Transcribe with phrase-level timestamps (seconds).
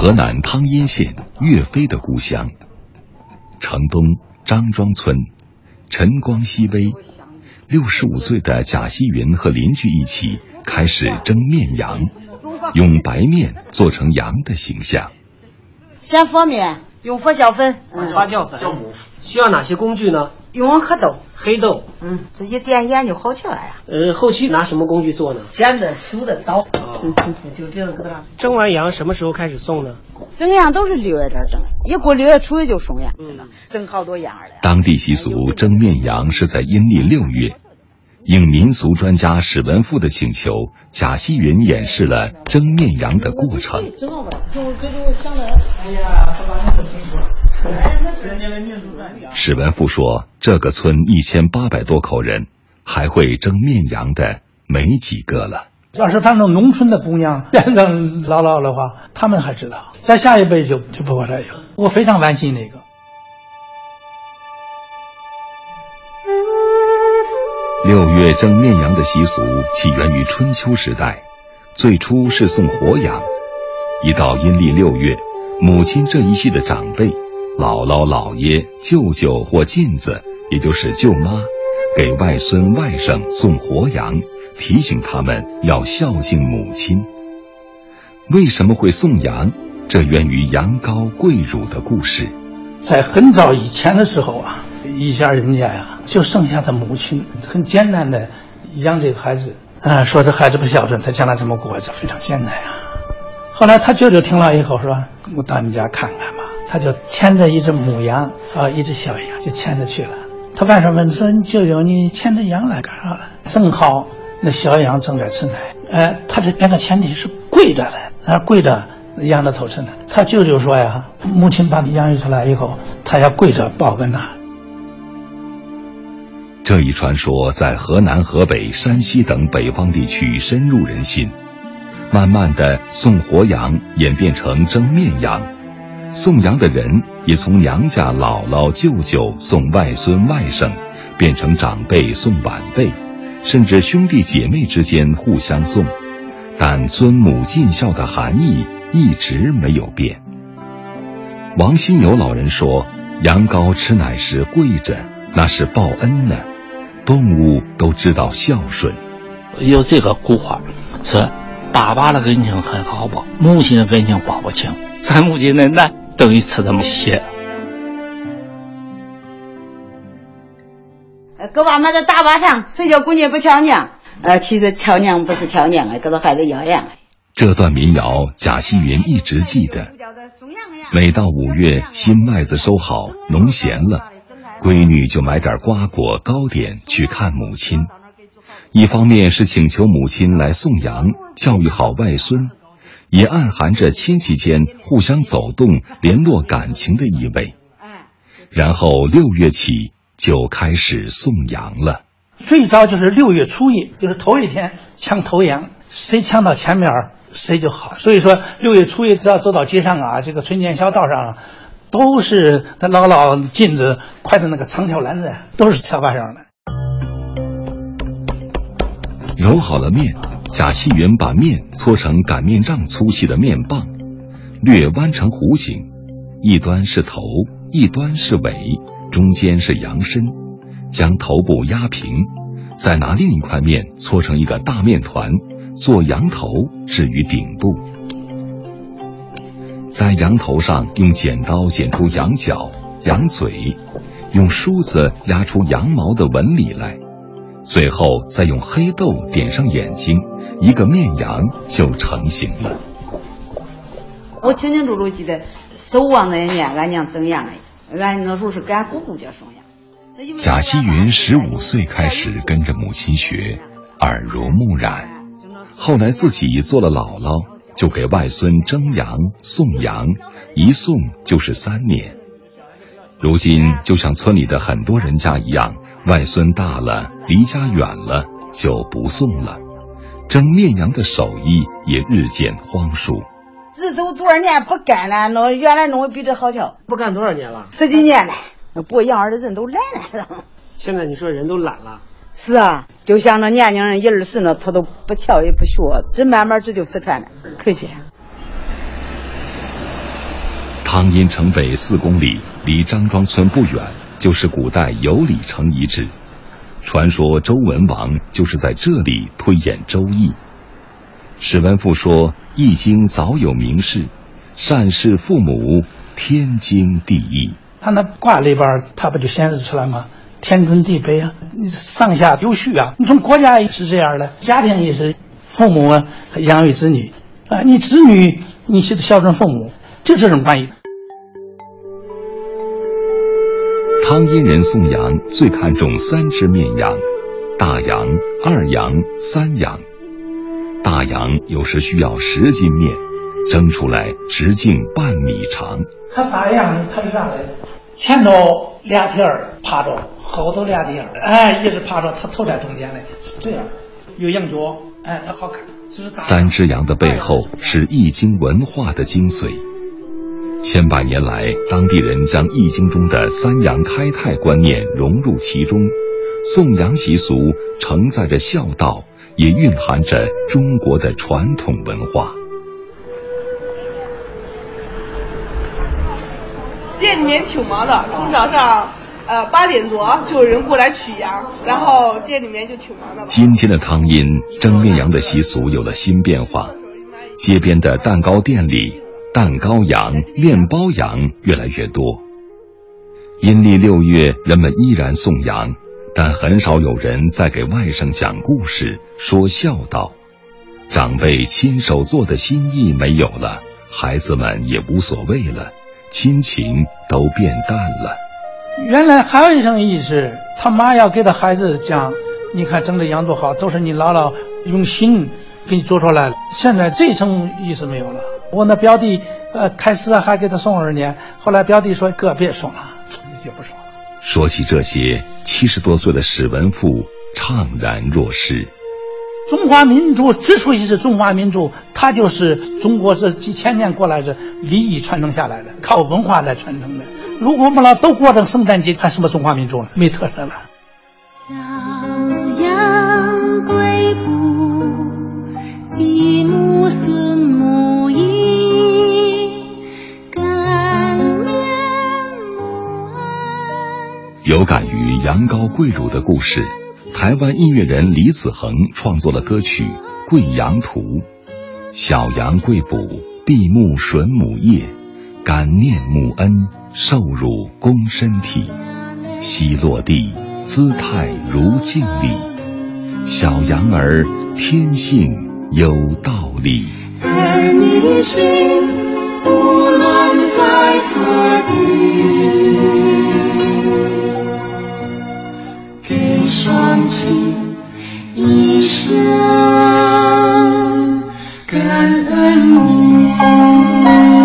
[0.00, 2.48] 河南汤阴县岳飞的故乡，
[3.60, 5.14] 城东张庄村，
[5.90, 6.94] 晨光熹微。
[7.68, 12.08] 六十五岁的贾希云和邻居一起开始蒸面羊，
[12.72, 15.12] 用白面做成羊的形象。
[16.00, 17.76] 先和面，用发酵粉、
[18.14, 20.30] 发酵粉、酵母，需要哪些工具呢？
[20.52, 21.16] 用黑豆。
[21.36, 23.76] 黑豆，嗯，这一点盐就好起来呀。
[23.86, 25.40] 呃，后期拿什么工具做呢？
[25.52, 26.66] 剪的、梳的刀。
[27.02, 27.14] 嗯，
[27.56, 28.10] 就这个搁这。
[28.36, 29.94] 蒸完羊什么时候开始送呢？
[30.36, 34.54] 蒸羊都是六月这蒸，一过六月初就送羊，这个蒸好多样的。
[34.62, 37.54] 当地习俗蒸面羊是在阴历六月。
[38.22, 40.50] 应民俗专家史文富的请求，
[40.90, 43.90] 贾希云演示了蒸面羊的过程。
[49.32, 52.46] 史文富说：“这个村一千八百多口人，
[52.84, 55.68] 还会蒸面羊的没几个了。
[55.92, 61.46] 要是反正农村的姑娘 变成姥姥的话，他们还知道，再下一辈就就不会再有。
[61.76, 62.80] 我非常惋惜那个。”
[67.84, 69.42] 六月蒸面羊的习俗
[69.74, 71.22] 起源于春秋时代，
[71.74, 73.22] 最初是送活羊。
[74.02, 75.18] 一到阴历六月，
[75.60, 77.14] 母亲这一系的长辈。
[77.60, 81.42] 姥姥、姥爷、舅舅或妗子，也就是舅妈，
[81.94, 84.22] 给外孙外甥送活羊，
[84.56, 87.04] 提醒他们要孝敬母亲。
[88.30, 89.52] 为什么会送羊？
[89.90, 92.30] 这源于羊羔跪乳的故事。
[92.80, 94.64] 在很早以前的时候啊，
[94.96, 98.30] 一家人家呀，就剩下的母亲，很简单的
[98.76, 99.54] 养这个孩子。
[99.82, 101.78] 啊，说这孩子不孝顺，他将来怎么过？
[101.78, 102.72] 这非常简单呀。
[103.52, 104.86] 后来他舅舅听了以后说
[105.36, 106.39] ：“我到你家看看吧。”
[106.70, 110.10] 他就牵着一只母羊啊，一只小羊就牵着去了。
[110.54, 114.06] 他外甥问说：“舅舅，你牵着羊来干啥了？”正好
[114.40, 115.52] 那小羊正在吃奶，
[115.90, 117.92] 哎，他这两个前提是跪着的，
[118.24, 118.86] 那跪着
[119.18, 119.88] 羊的头吃奶。
[120.06, 124.28] 他舅舅说呀：“母亲把你养育出来以后，他要跪着报恩呐。”
[126.62, 131.32] 这一传说在河南、河北、山西等北方地区深入人心，
[132.12, 135.42] 慢慢的送活羊演变成蒸面羊。
[136.12, 140.72] 送羊的人也从娘家姥姥、舅舅送外孙外甥，
[141.16, 142.90] 变成长辈送晚辈，
[143.44, 145.86] 甚至兄弟姐妹之间互相送，
[146.58, 150.20] 但尊母尽孝的含义一直没有变。
[151.56, 152.86] 王新友老人说
[153.22, 154.96] ：“羊羔吃奶时跪着，
[155.34, 156.38] 那是报恩呢。
[157.04, 158.94] 动物都知道孝顺。
[159.58, 160.60] 有这个古话，
[161.04, 161.28] 是
[161.72, 164.72] 爸爸的恩情很好报，母亲的恩情报不清。
[165.02, 167.22] 咱母亲的奶。”等于吃这么些。
[171.54, 173.92] 搁娃们在大巴上，谁叫姑娘不俏娘？
[174.20, 176.88] 呃，其实俏娘不是俏娘啊，搁这孩子一样。
[177.32, 179.92] 这段民谣，贾希云一直记得。
[180.92, 184.04] 每到五月，新麦子收好，农闲了，
[184.60, 187.86] 闺女就买点瓜果糕点去看母亲。
[188.72, 192.50] 一方面是请求母亲来送羊，教育好外孙。
[193.10, 197.54] 也暗含着亲戚间互相走动、联络感情的意味。
[198.50, 202.02] 然后六月起就开始送羊了。
[202.38, 206.90] 最早就是六月初一，就是头一天抢头羊，谁抢到前面
[207.32, 207.94] 谁就好。
[207.98, 211.36] 所以说六月初一只要走到街上啊，这个村间小道上，
[211.90, 216.46] 都是他姥姥镜子挎的那个长条篮子，都是挑把上的。
[219.36, 220.14] 揉好了面。
[220.52, 223.86] 贾希云把面搓成擀面杖粗细的面棒，
[224.60, 225.90] 略弯成弧形，
[226.42, 227.20] 一端是头，
[227.70, 228.80] 一端是尾，
[229.12, 230.24] 中间是羊身，
[230.90, 232.26] 将头部压平，
[232.76, 235.30] 再拿另一块面搓成一个大面团，
[235.76, 236.48] 做羊头
[236.86, 237.78] 置于顶部，
[239.92, 242.70] 在羊头上用剪刀剪出羊角、
[243.04, 243.76] 羊嘴，
[244.32, 246.98] 用梳子压出羊毛的纹理来，
[247.70, 250.18] 最后再用黑豆点上眼睛。
[250.60, 252.80] 一个面羊就成型了。
[254.42, 255.40] 我清清楚楚记得，
[255.76, 257.52] 守望那一年，俺娘蒸羊了，
[257.98, 260.36] 俺那时候是给俺姑姑家送羊。
[260.36, 263.60] 贾希云十五岁开始跟着母亲学，
[264.00, 265.24] 耳濡目染，
[265.76, 270.08] 后来自己做了姥姥，就给外孙蒸羊送羊，
[270.54, 272.16] 一送就是三年。
[273.22, 275.74] 如今就像村里的很多人家一样，
[276.06, 279.58] 外孙大了，离家远了，就不送了。
[280.26, 283.22] 蒸面羊的手艺也日渐荒疏。
[283.76, 285.28] 这都多少年不干了？
[285.28, 286.78] 弄原来弄的比这好瞧。
[286.86, 287.68] 不干多少年了？
[287.72, 288.32] 十几年了。
[288.72, 289.82] 那不养儿的人都懒
[290.12, 290.44] 了。
[290.74, 292.00] 现在你说人都懒了？
[292.32, 295.82] 是啊，就像那年轻人一二十了，他都不瞧也不学，
[296.14, 297.28] 这慢慢这就失传了，
[297.58, 297.88] 可惜。
[301.00, 303.86] 汤阴城北四公里，离张庄村不远，
[304.18, 306.06] 就是古代有里城遗址。
[306.82, 310.28] 传说周文王就是在这里推演《周易》。
[311.38, 314.10] 史文赋说，《易经》早有名士，
[314.56, 315.84] 善事父母，
[316.16, 317.54] 天经地义。
[317.80, 320.04] 他那卦里边，他不就显示出来吗？
[320.42, 322.92] 天尊地卑啊，你上下有序啊。
[322.98, 325.16] 你从国家也是这样的，家庭也是，
[325.48, 326.02] 父母
[326.36, 327.10] 养育子女
[327.48, 329.72] 啊，你子女你是孝顺父母，
[330.04, 330.68] 就这种关系。
[334.10, 336.98] 汤阴人送羊最看重三只面羊：
[337.56, 338.08] 大羊、
[338.44, 339.78] 二羊、三羊。
[340.82, 342.96] 大羊有时需要十斤面，
[343.52, 345.78] 蒸出来直径半米长。
[346.12, 347.54] 它大羊它是啥嘞？
[347.94, 353.02] 前头俩蹄儿趴着，后头俩蹄儿，哎，一直趴着，它头在中间嘞，
[353.38, 353.64] 这样
[354.18, 355.62] 有羊角，哎，它好看。
[356.16, 359.50] 三只羊的背后是易经文化的精髓。
[360.62, 365.78] 千百年来，当地人将易经中的三阳开泰观念融入其中，
[366.54, 367.34] 送羊习俗
[367.80, 369.04] 承载着孝道。
[369.36, 372.34] 也蕴含着中国的传统文化。
[376.98, 378.90] 店里面挺忙的，从早上
[379.26, 383.22] 呃八点多就有人过来取羊，然后店里面就挺忙的。
[383.24, 386.72] 今天的汤阴蒸面羊的习俗有了新变化，
[387.38, 388.99] 街边的蛋糕店里，
[389.32, 392.20] 蛋糕羊、面包羊越来越多。
[393.40, 395.74] 阴历六月，人们依然送羊。
[396.12, 400.12] 但很少有人在给外甥讲故事、说孝道，
[400.88, 405.70] 长辈亲手做的心意没有了，孩子们也无所谓了，
[406.10, 408.16] 亲情都变淡了。
[408.88, 412.12] 原来还有一层意思，他妈要给他孩子讲
[412.52, 414.34] ：“你看整的羊多好，都是你姥姥
[414.66, 415.30] 用心
[415.68, 418.20] 给你做出来的。”现在这层意思没有了。
[418.52, 419.20] 我那表弟，
[419.54, 423.84] 呃，开始还给他送儿呢，后来表弟说：“哥别送了，你就不送了。”
[424.20, 428.68] 说起这些，七十多岁的史文富怅然若失。
[429.48, 437.04] 中华民族之所以是中华民族，它就是中国这几千年过来的礼仪传承下来的，靠文化来传承的。
[437.40, 439.90] 如果我们老都过成圣诞节，还什么中华民族了？
[439.94, 440.69] 没特色了。
[455.30, 456.64] 羊羔跪乳的故事，
[457.14, 459.84] 台湾音乐人李子恒创作了歌曲
[460.28, 461.00] 《跪羊图》。
[461.92, 462.96] 小羊跪哺，
[463.46, 464.88] 闭目吮母液，
[465.44, 468.72] 感念母恩，受乳躬身体，
[469.38, 470.34] 膝落地，
[470.64, 472.36] 姿态如敬礼。
[473.24, 474.26] 小羊儿
[474.56, 475.92] 天性有
[476.24, 476.86] 道理。
[477.22, 478.42] 儿女心，
[479.44, 481.70] 不论在何地。
[486.10, 487.76] 一双情
[488.34, 489.14] 一生
[491.66, 491.78] 感
[492.26, 494.39] 恩你。